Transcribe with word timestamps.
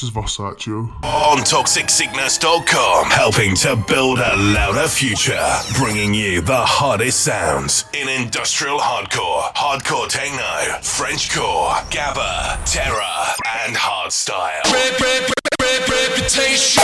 this 0.00 0.08
is 0.08 0.14
Vosaccio. 0.14 0.90
Oh. 1.02 1.32
On 1.32 1.38
ToxicSickness.com, 1.38 3.10
helping 3.10 3.54
to 3.56 3.76
build 3.76 4.18
a 4.18 4.36
louder 4.36 4.88
future. 4.88 5.46
Bringing 5.74 6.14
you 6.14 6.40
the 6.40 6.56
hottest 6.56 7.20
sounds 7.20 7.84
in 7.92 8.08
industrial 8.08 8.78
hardcore, 8.78 9.52
hardcore 9.54 10.08
techno, 10.08 10.78
Frenchcore, 10.80 11.74
gabber, 11.90 12.58
terror, 12.64 13.34
and 13.66 13.76
hardstyle. 13.76 14.64
Reputation. 15.90 16.82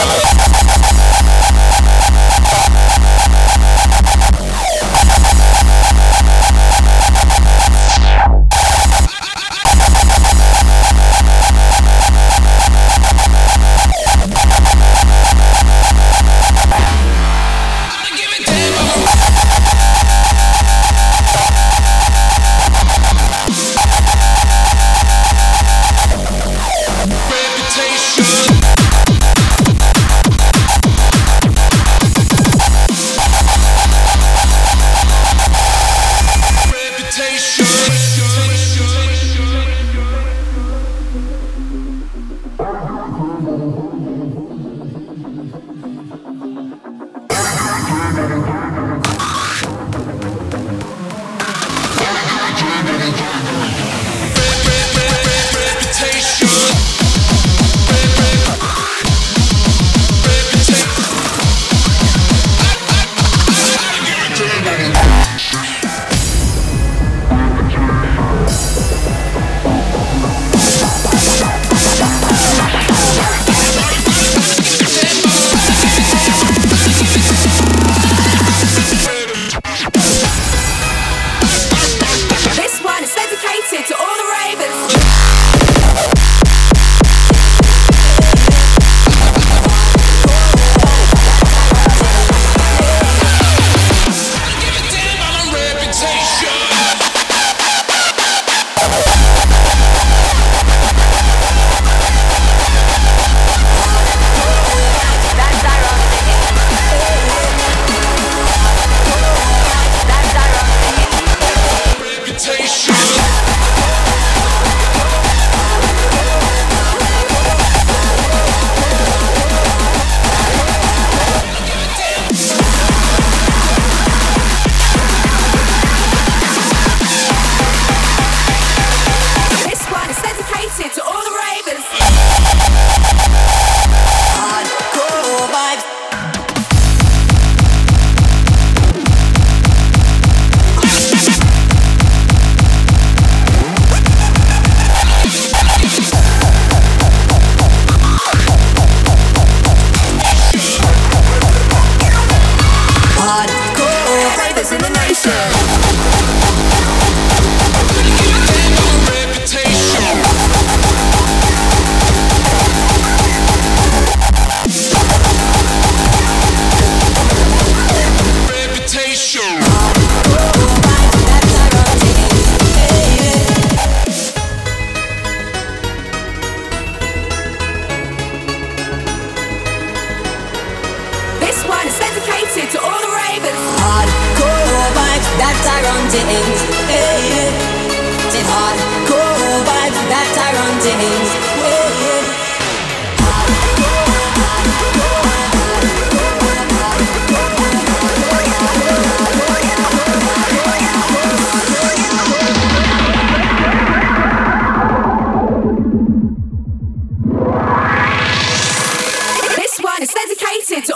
hated 210.47 210.89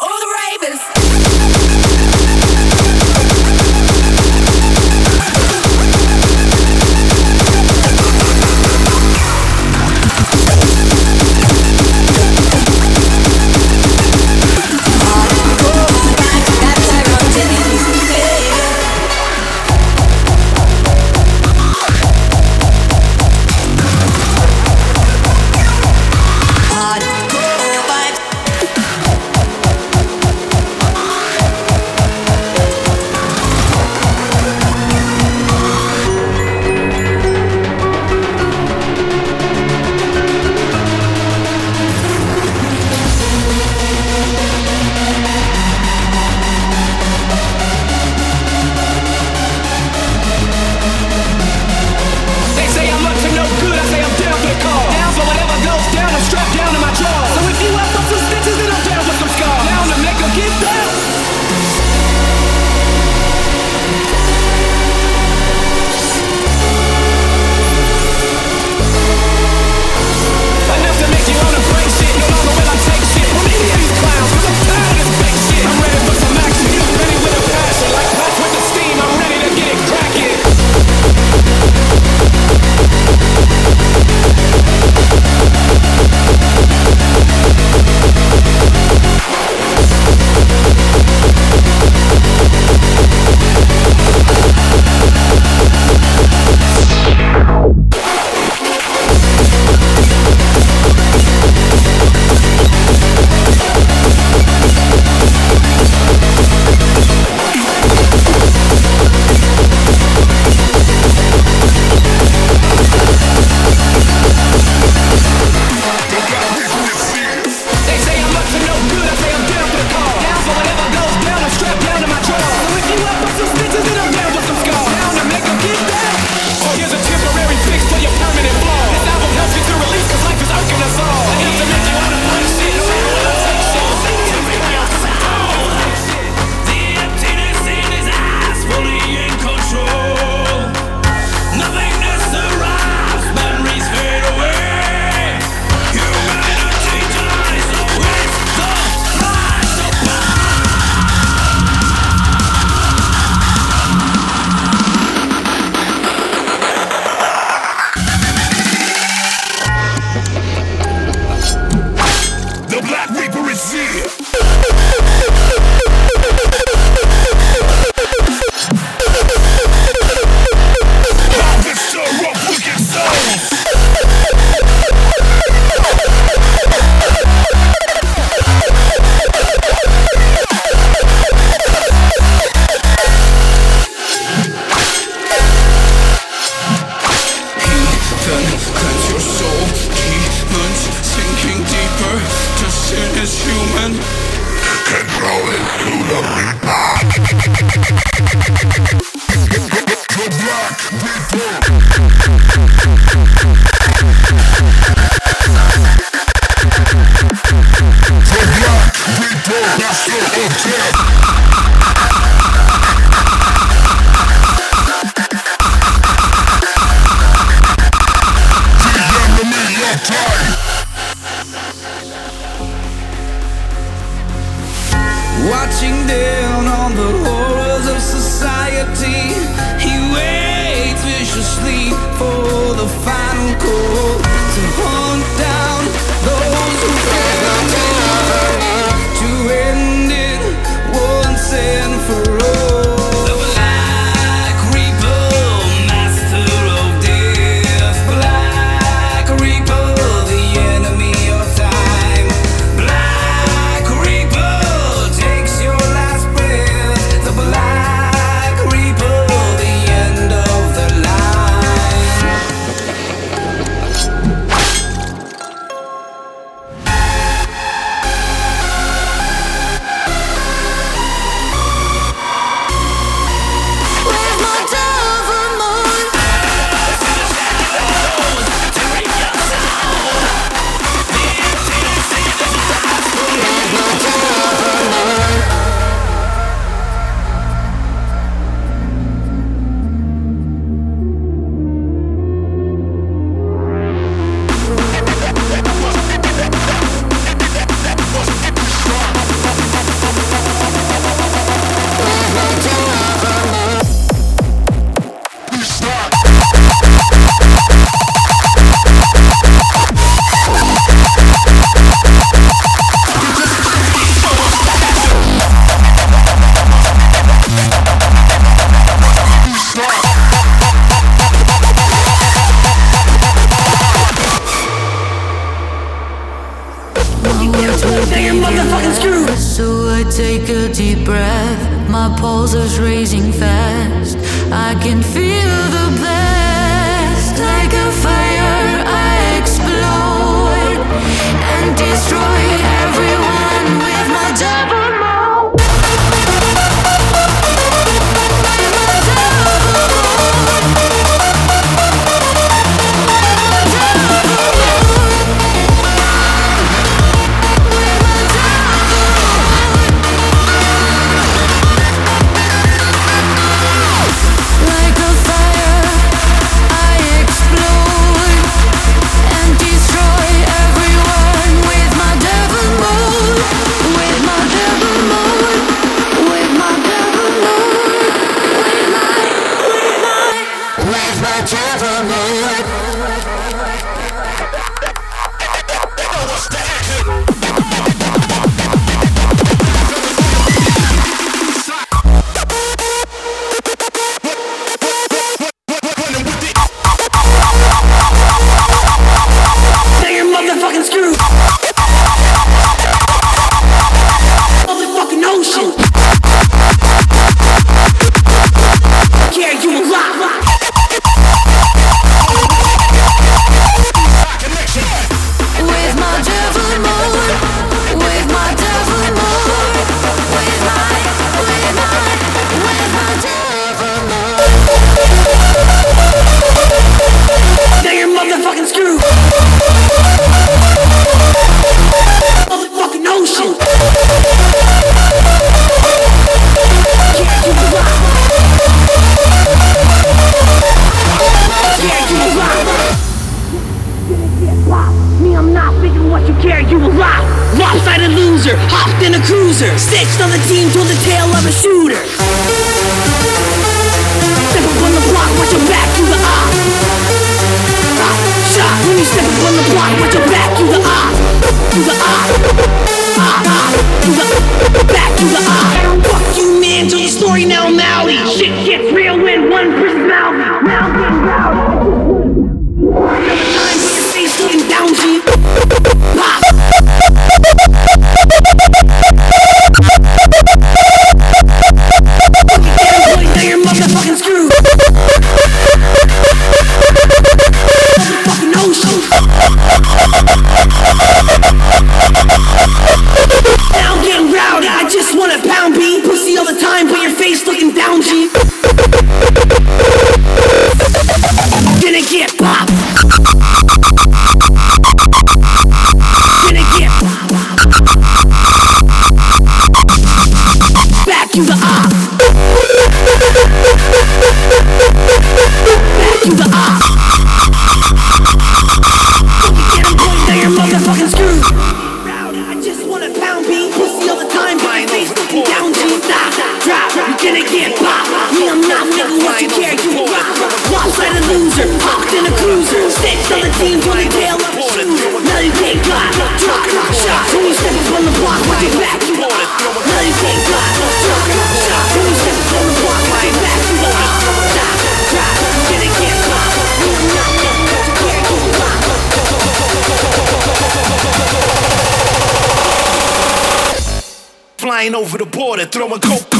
throwing 555.72 556.02
coke. 556.02 556.31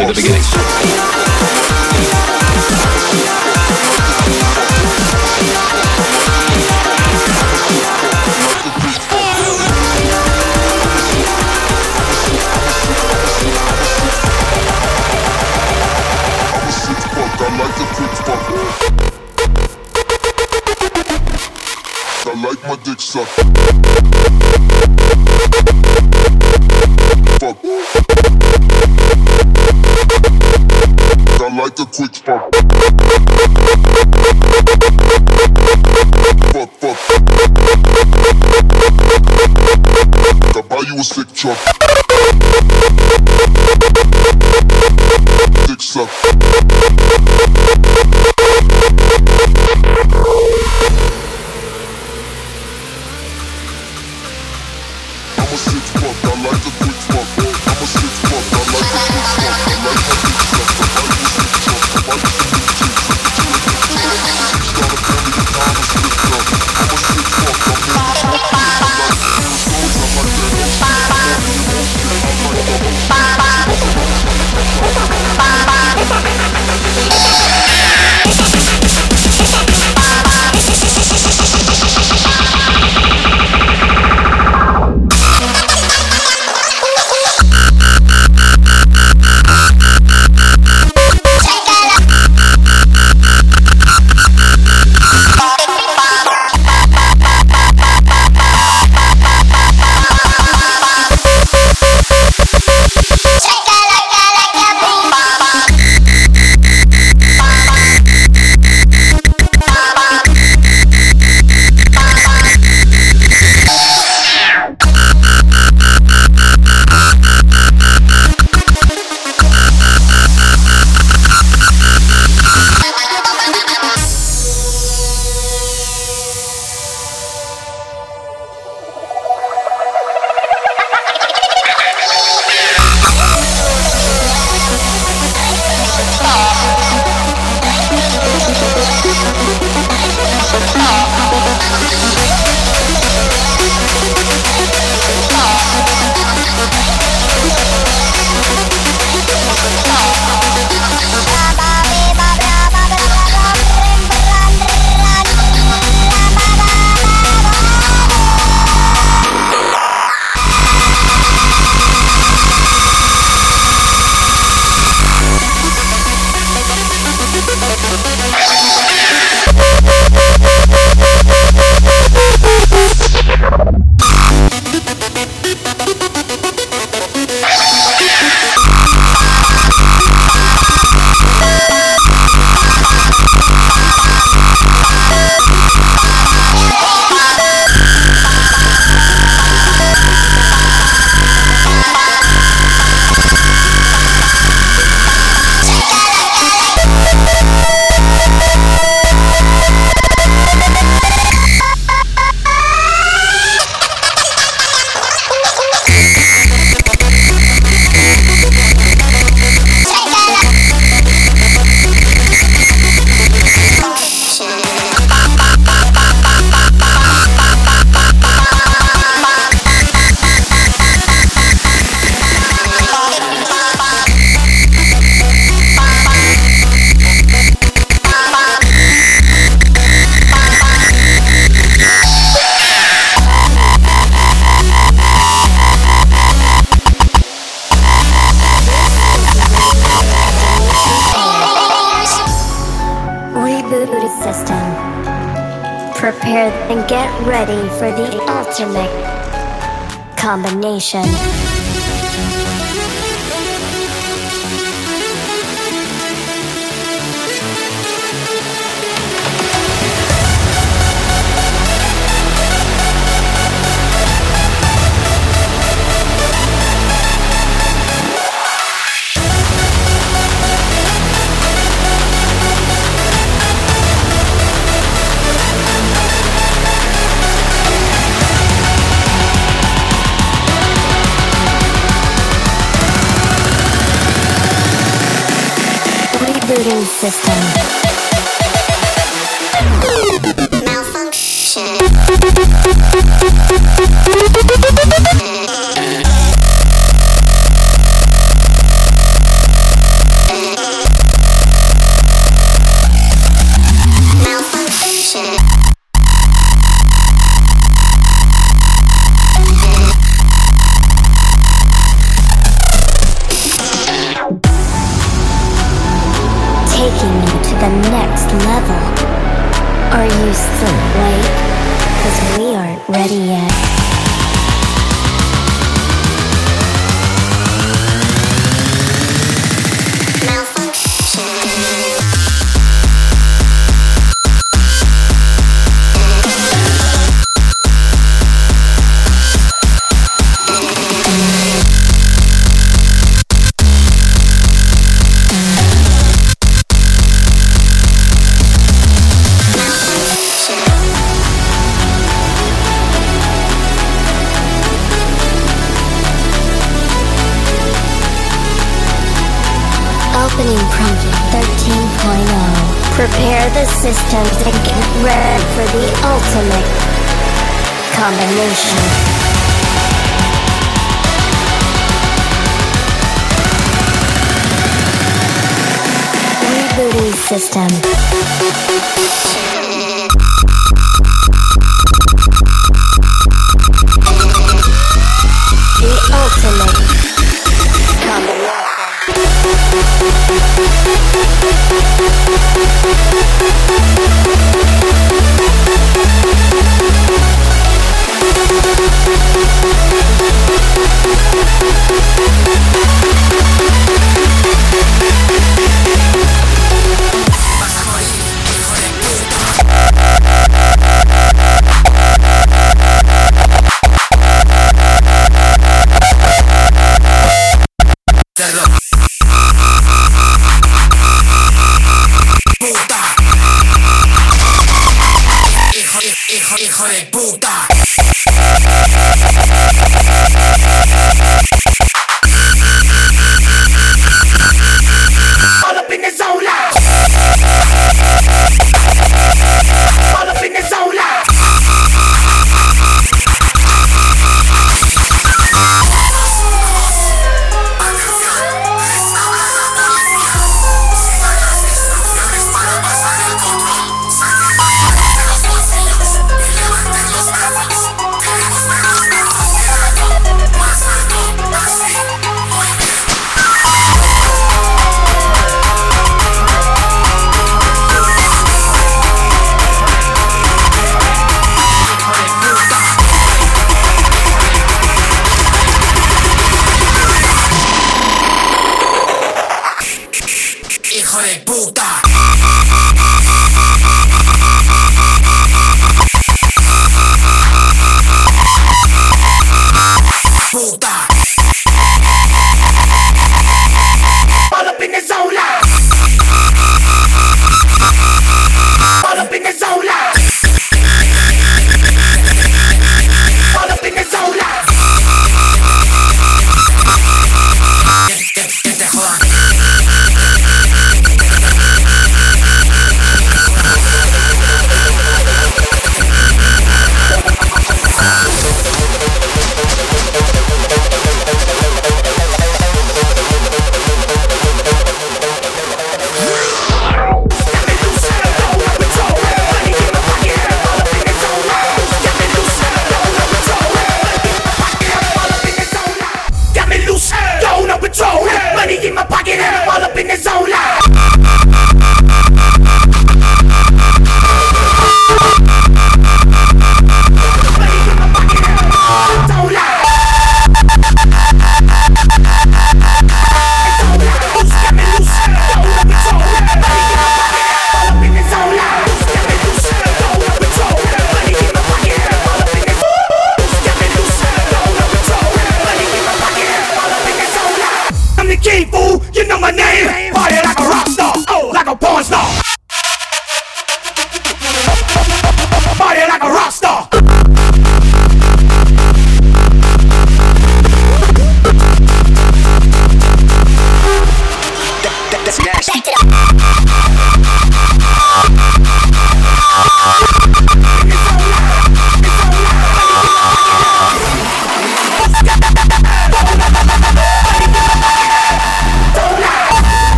only 0.00 0.14
the 0.14 0.22
beginning. 0.22 1.17
quick. 31.92 32.14
Fuck, 36.52 36.70
fuck. 36.80 36.98
I 40.56 40.62
buy 40.68 40.82
you 40.86 40.98
a 40.98 41.04
sick 41.04 41.32
truck. 41.32 41.77
and 246.36 246.88
get 246.88 247.08
ready 247.26 247.68
for 247.78 247.90
the 247.90 248.20
ultimate 248.28 248.90
combination. 250.16 251.47
recruiting 286.58 286.84
system. 286.84 287.57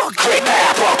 Fuck 0.00 0.16
Green 0.16 0.42
Apple, 0.46 1.00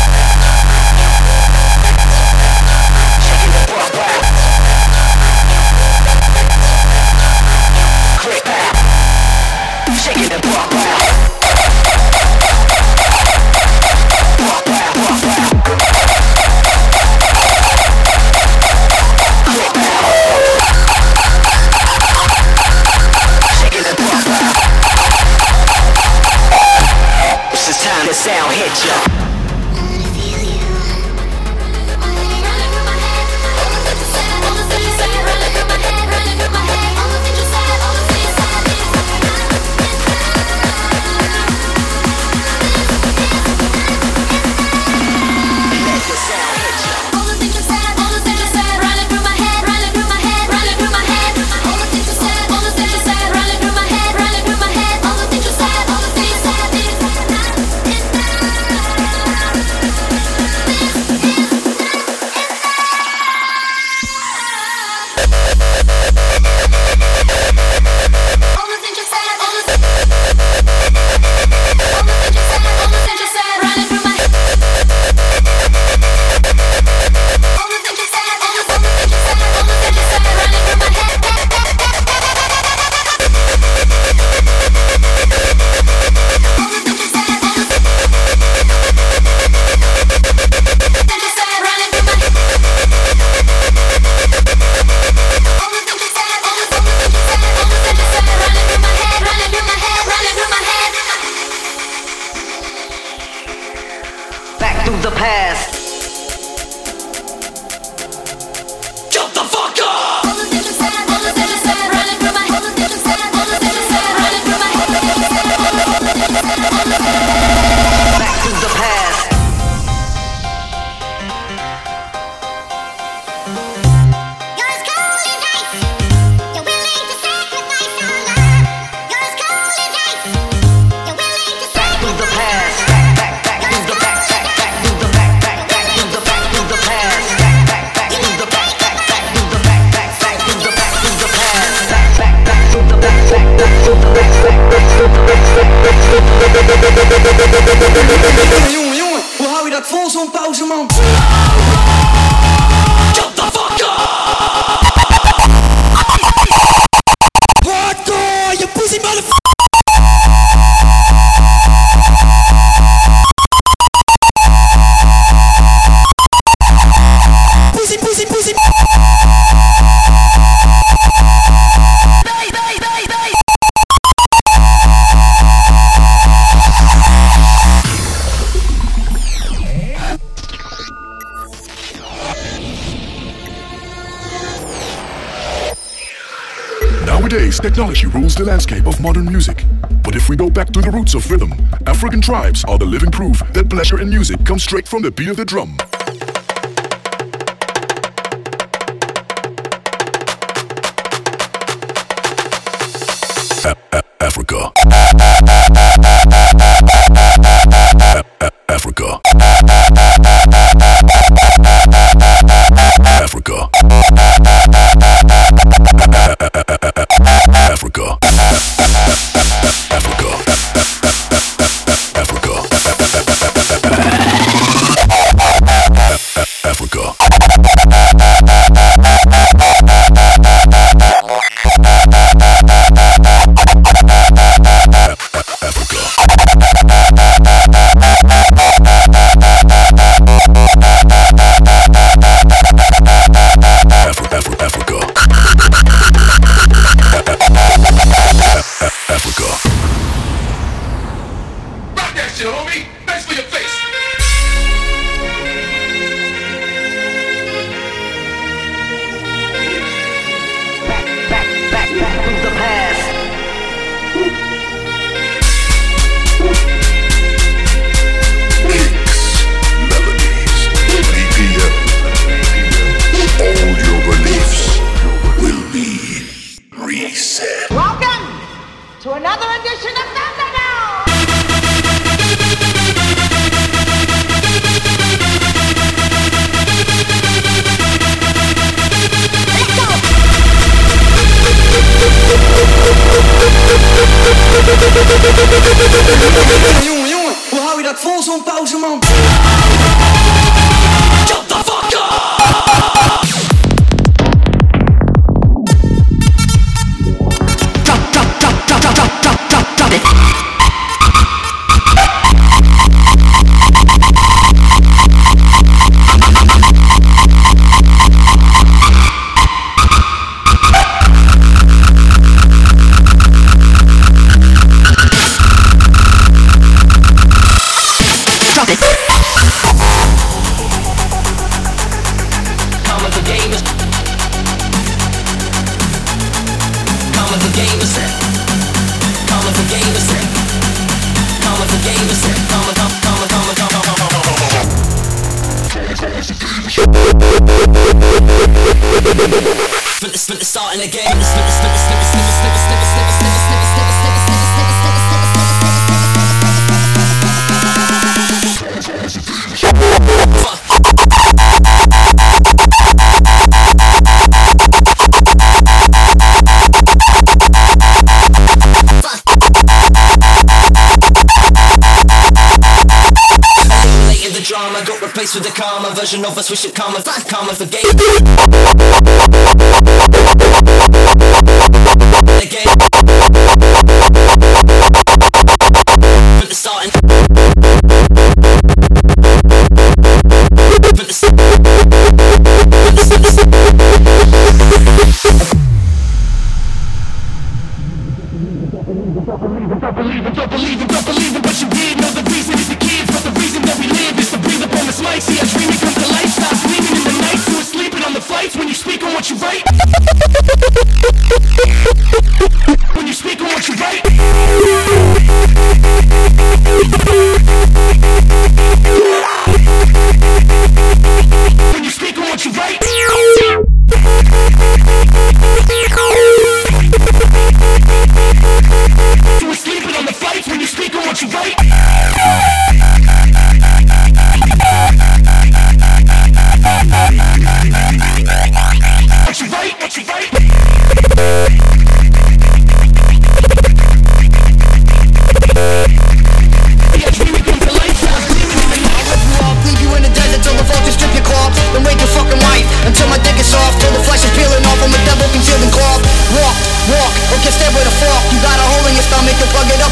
the 188.41 188.47
landscape 188.47 188.87
of 188.87 188.99
modern 188.99 189.25
music. 189.25 189.63
But 190.03 190.15
if 190.15 190.27
we 190.27 190.35
go 190.35 190.49
back 190.49 190.71
to 190.71 190.81
the 190.81 190.89
roots 190.89 191.13
of 191.13 191.29
rhythm, 191.29 191.53
African 191.85 192.21
tribes 192.21 192.63
are 192.63 192.79
the 192.79 192.85
living 192.85 193.11
proof 193.11 193.43
that 193.53 193.69
pleasure 193.69 194.01
in 194.01 194.09
music 194.09 194.43
comes 194.45 194.63
straight 194.63 194.87
from 194.87 195.03
the 195.03 195.11
beat 195.11 195.29
of 195.29 195.37
the 195.37 195.45
drum. 195.45 195.77
Starting 350.43 350.81
again. 350.81 352.20
face 375.31 375.39
with 375.39 375.43
the 375.43 375.61
karma 375.61 375.93
version 375.95 376.25
of 376.25 376.37
us. 376.37 376.49
We 376.49 376.55
should 376.55 376.75
karma, 376.75 376.99
fat 376.99 377.27
karma 377.27 377.53
for 377.53 377.65
gay. 377.65 377.81
Again. 384.81 384.90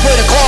put 0.02 0.18
a 0.18 0.39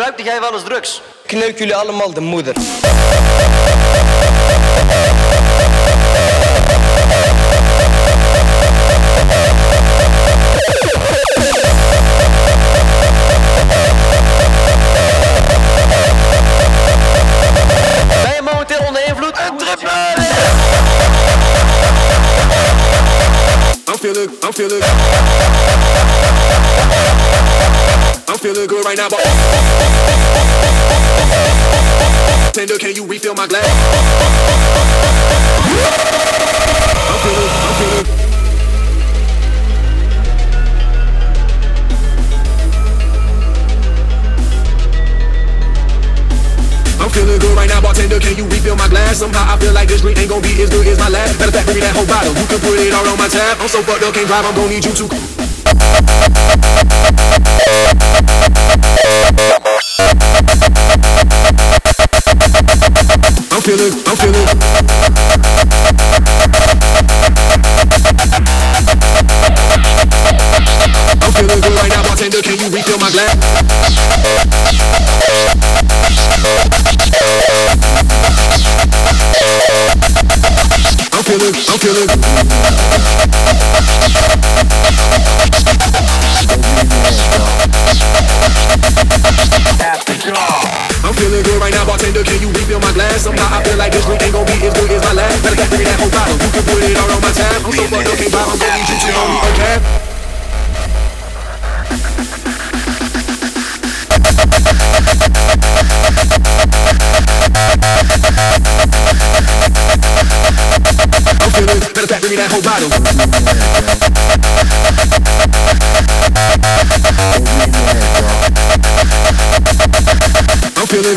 Gebruikte 0.00 0.24
jij 0.24 0.40
wel 0.40 0.52
eens 0.52 0.62
drugs? 0.62 1.02
Kneuk 1.26 1.58
jullie 1.58 1.76
allemaal 1.76 2.12
de 2.12 2.20
moeder. 2.20 2.54
Je 18.24 18.40
momenteel 18.42 18.80
onder 18.86 19.06
invloed? 19.06 19.38
Een 19.38 19.56
triple! 19.56 19.88
I'm 23.88 23.98
feeling, 23.98 24.30
I'm 24.42 24.52
feeling. 24.52 24.84
I'm 28.30 28.38
feeling 28.38 28.68
good 28.68 28.84
right 28.84 28.96
now, 28.96 29.08
but 29.10 29.18
Tender, 32.54 32.78
can 32.78 32.94
you 32.94 33.04
refill 33.04 33.34
my 33.34 33.48
glass? 33.48 33.66
I'm 37.10 37.18
feeling, 37.26 37.50
I'm 37.50 37.74
feeling. 37.74 38.06
I'm 47.00 47.10
feeling 47.10 47.38
good 47.40 47.56
right 47.56 47.68
now, 47.68 47.80
bartender. 47.80 48.20
Can 48.20 48.36
you 48.36 48.44
refill 48.44 48.76
my 48.76 48.86
glass? 48.86 49.18
Somehow 49.18 49.52
I 49.52 49.58
feel 49.58 49.72
like 49.72 49.88
this 49.88 50.02
drink 50.02 50.18
ain't 50.20 50.30
gonna 50.30 50.40
be 50.40 50.62
as 50.62 50.70
good 50.70 50.86
as 50.86 51.00
my 51.00 51.08
last. 51.08 51.34
Fact, 51.34 51.66
bring 51.66 51.74
me 51.74 51.80
that 51.80 51.96
whole 51.96 52.06
bottle. 52.06 52.32
You 52.38 52.46
can 52.46 52.60
put 52.60 52.78
it 52.78 52.94
all 52.94 53.08
on 53.08 53.18
my 53.18 53.26
tab. 53.26 53.58
I'm 53.58 53.66
so 53.66 53.82
fucked 53.82 54.04
up, 54.04 54.14
can't 54.14 54.28
drive. 54.28 54.46
I'm 54.46 54.54
gonna 54.54 54.70
need 54.70 54.84
you 54.84 54.92
to. 54.92 55.49
दिया 55.74 56.00
गया 56.00 56.26
दिया 56.26 56.56
गया 56.56 56.84
दिया 56.90 57.30
गया 57.30 57.38
दिया 57.38 58.20
गया 58.30 59.56
दिया 60.10 61.50
गया 61.50 61.79
I'm 62.52 63.62
feeling, 63.62 63.92
I'm 64.06 64.16
feeling. 64.16 64.46
I'm 71.22 71.32
feeling 71.32 71.60
good 71.60 71.74
right 71.76 71.90
now, 71.90 72.02
bartender. 72.02 72.42
Can 72.42 72.58
you 72.58 72.68
refill 72.70 72.98
my 72.98 73.10
glass? 73.10 73.36
I'm 81.12 81.22
feeling, 81.22 81.54
I'm 81.68 81.78
feeling. 81.78 82.08
I'm 91.02 91.14
feeling 91.14 91.42
good 91.42 91.60
right 91.60 91.72
now, 91.72 91.84
bartender. 91.86 92.22
Can 92.24 92.39
you 92.40 92.48
refill 92.48 92.80
my 92.80 92.92
glass? 92.92 93.22
Somehow 93.22 93.52
I 93.52 93.62
feel 93.62 93.76
like 93.76 93.92
this 93.92 94.04
drink 94.06 94.22
ain't 94.22 94.32
gonna 94.32 94.46
be 94.48 94.66
as 94.66 94.72
good 94.72 94.90
as 94.90 95.02
my 95.04 95.12
last. 95.12 95.42
Better 95.44 95.56
get 95.56 95.70
me 95.76 95.84
that 95.84 96.00
whole 96.00 96.10
bottle. 96.10 96.40
You 96.40 96.48
can 96.50 96.64
put 96.64 96.82
it 96.82 96.96
all 96.96 97.10
on 97.12 97.20
my 97.20 97.32
tab. 97.36 97.60
I'm 97.60 97.72
so 97.72 97.84
fucked 97.84 98.08
up, 98.08 98.16
can't 98.16 98.32
buy. 98.32 98.40
I'm 98.40 98.56
gonna 98.56 98.80
need 98.80 98.88
you 98.88 98.96
to 98.96 99.12
own 99.20 99.28
me 99.28 99.38
a 99.44 99.52
cab. 99.60 99.82
I'm 111.42 111.50
feeling, 111.52 111.78
matter 111.78 112.02
of 112.02 112.08
fact, 112.08 112.22
bring 112.22 112.36
that 112.36 112.50
whole 112.50 112.62
bottle. 112.62 112.90
I'm 120.76 120.86
feeling. 120.86 121.16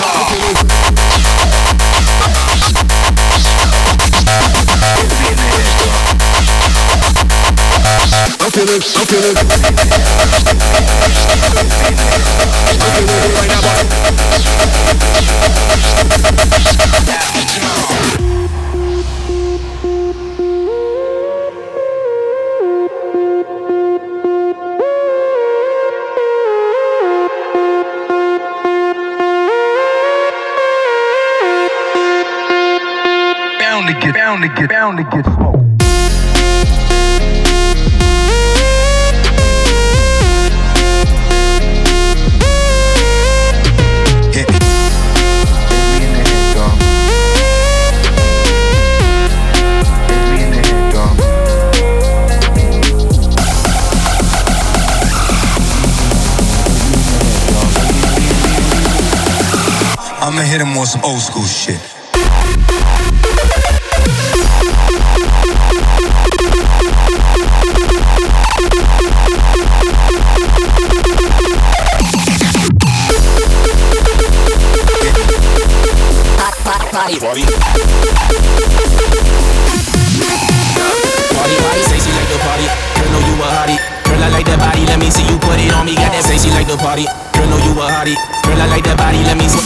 I'm 7.86 8.51
feeling, 8.51 8.81
I'm 8.81 9.05
feeling. 9.05 9.36
I'm 12.65 12.77
feeling 12.79 13.05
good 13.07 13.34
right 13.36 13.49
now. 13.49 13.61
Bound 33.59 33.88
to 33.88 33.93
get, 33.99 34.13
bound 34.13 34.41
to 34.43 34.47
get, 34.49 34.69
bound 34.69 34.97
to 34.97 35.03
get 35.03 35.25
smoked. 35.25 35.82
hit 60.54 60.62
him 60.62 60.78
on 60.78 60.86
some 60.86 61.04
old 61.04 61.20
school 61.20 61.41
shit. 61.41 61.82
Party, 76.93 77.18
party, 77.18 77.18
party, 77.18 77.41
like 82.14 82.30
the 82.30 82.38
party. 82.45 82.70
Girl, 82.93 83.10
know 83.10 83.26
you 83.26 83.34
a 83.41 83.47
hottie. 83.49 83.80
Girl, 84.06 84.22
I 84.22 84.30
like 84.30 84.45
that 84.45 84.60
body. 84.60 84.86
Let 84.86 84.99
me 84.99 85.10
see 85.10 85.26
you 85.26 85.39
put 85.39 85.58
it 85.58 85.74
on 85.74 85.88
me. 85.88 85.95
Got 85.95 86.12
that 86.14 86.22
like 86.54 86.68
the 86.68 86.78
party. 86.78 87.06
Girl, 87.34 87.49
know 87.49 87.58
you 87.58 87.74
a 87.82 87.89
hottie. 87.89 88.32
Girl, 88.54 88.62
I 88.62 88.68
like 88.70 88.86
that 88.86 89.01
body, 89.01 89.18
let 89.26 89.34
me 89.34 89.49
see. 89.49 89.66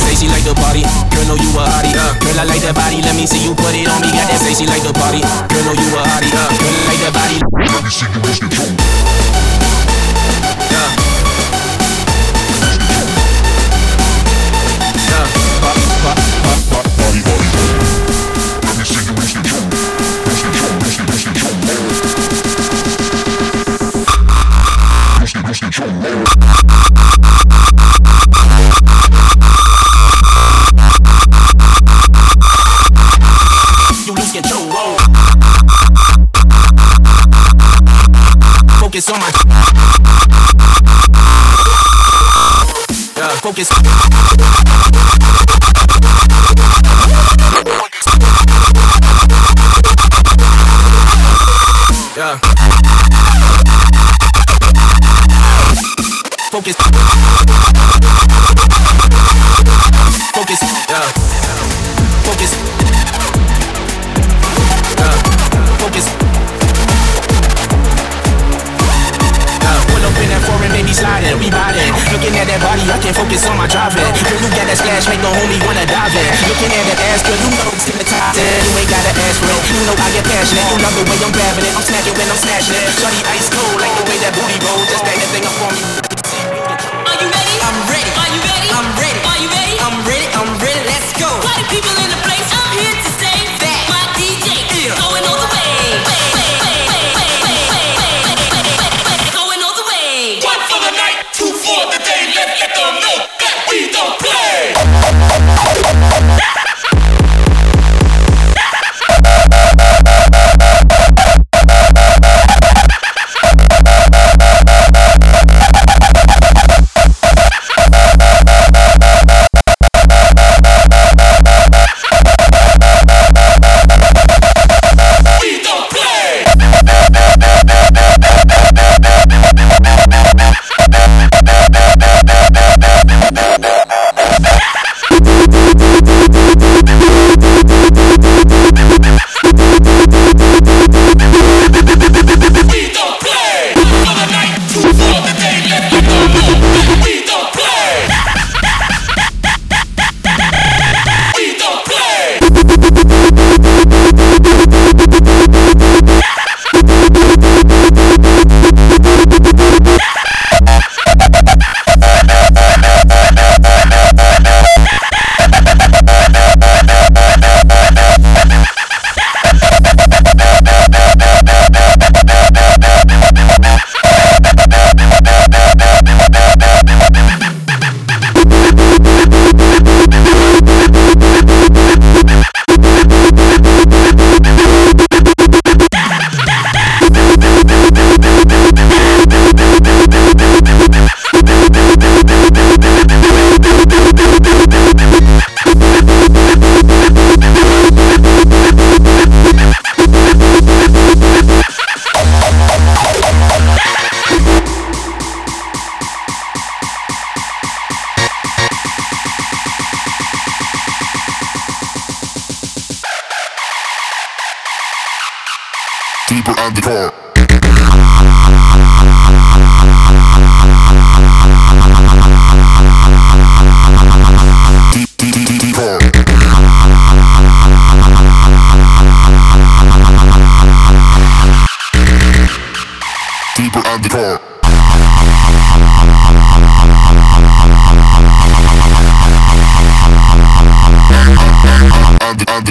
say 0.00 0.16
she 0.16 0.26
like 0.32 0.40
the 0.48 0.56
party. 0.56 0.80
Girl, 1.12 1.28
know 1.28 1.36
you 1.36 1.52
a 1.52 1.60
hottie. 1.60 1.92
Uh. 1.92 2.16
Girl, 2.24 2.40
I 2.40 2.44
like 2.48 2.64
that 2.64 2.72
body, 2.72 3.04
let 3.04 3.12
me 3.12 3.28
see 3.28 3.44
you 3.44 3.52
put 3.52 3.76
it 3.76 3.84
on 3.84 4.00
me. 4.00 4.08
Got 4.08 4.32
that 4.32 4.40
say 4.40 4.56
she 4.56 4.64
like 4.64 4.80
the 4.80 4.96
party. 4.96 5.20
Girl, 5.20 5.60
know 5.60 5.76
you 5.76 5.92
a 5.92 6.00
hottie. 6.00 6.32
Uh. 6.32 6.48
Girl, 6.56 6.72
I 6.72 6.82
like 6.88 7.00
that 7.04 7.12
body, 7.12 7.36
let 7.36 7.84
me 7.84 7.92
see 7.92 8.08
you 8.08 9.21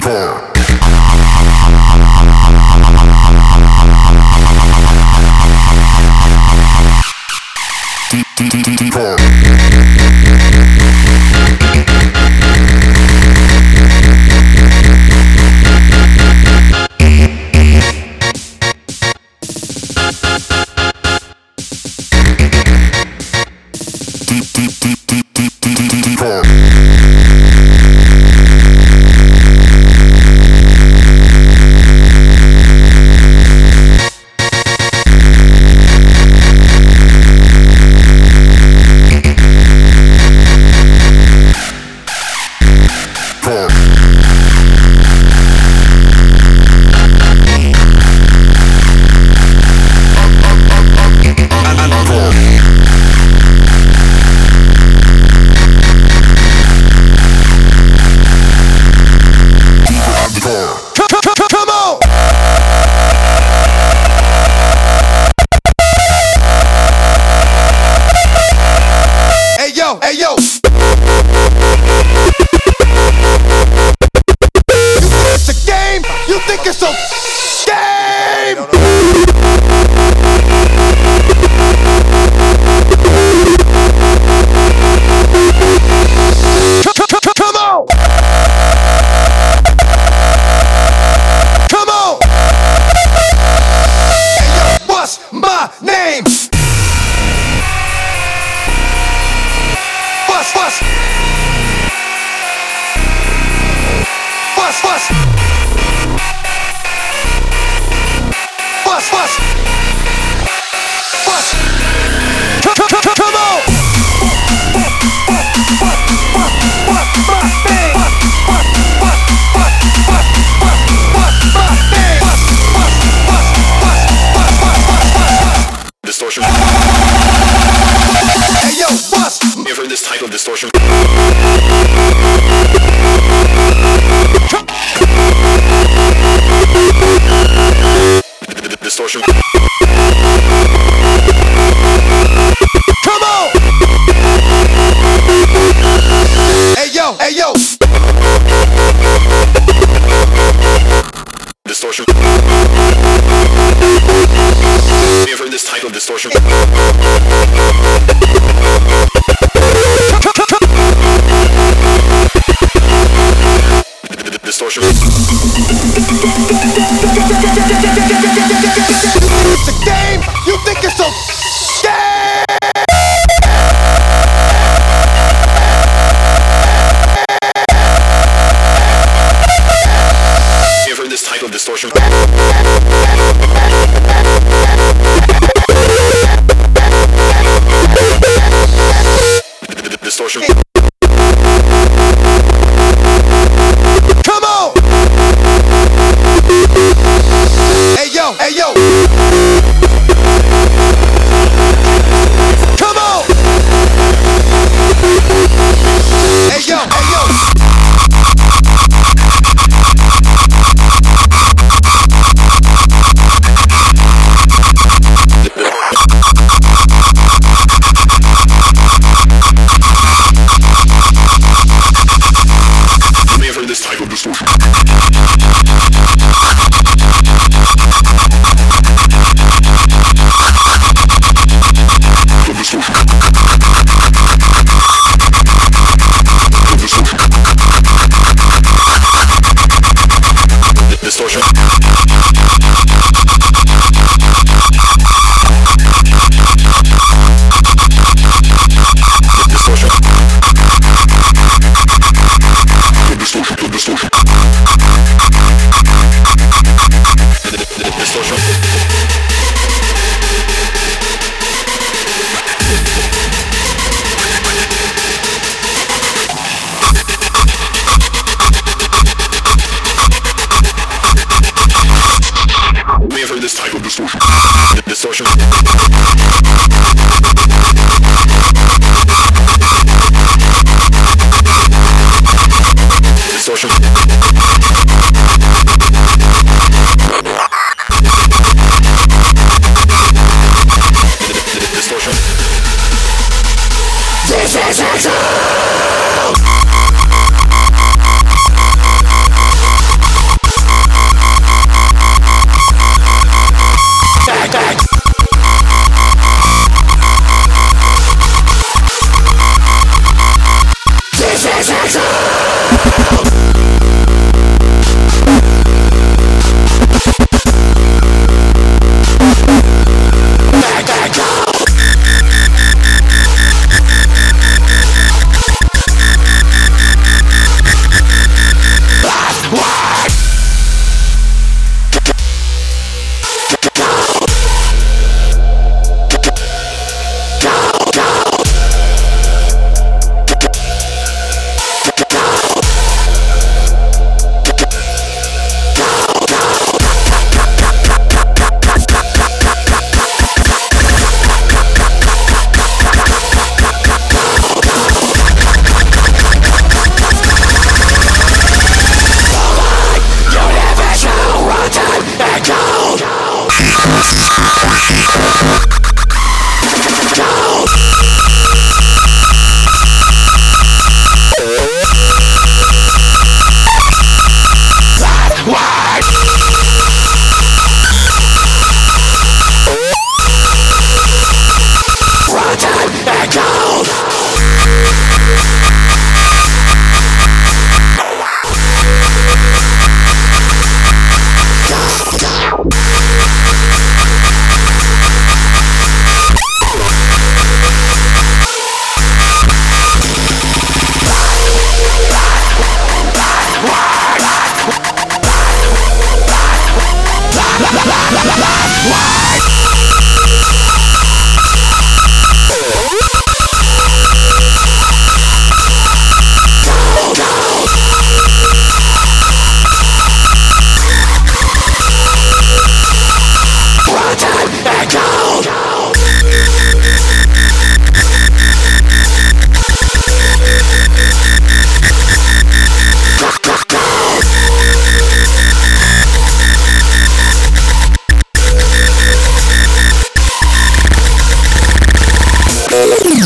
Yeah. 0.04 0.51
Distortion. 126.04 126.44
Hey 128.54 128.80
yo, 128.80 128.88
bust! 129.12 129.44
You 129.56 129.72
ever 129.72 129.82
heard 129.82 129.90
this 129.90 130.04
Distortion? 130.28 130.70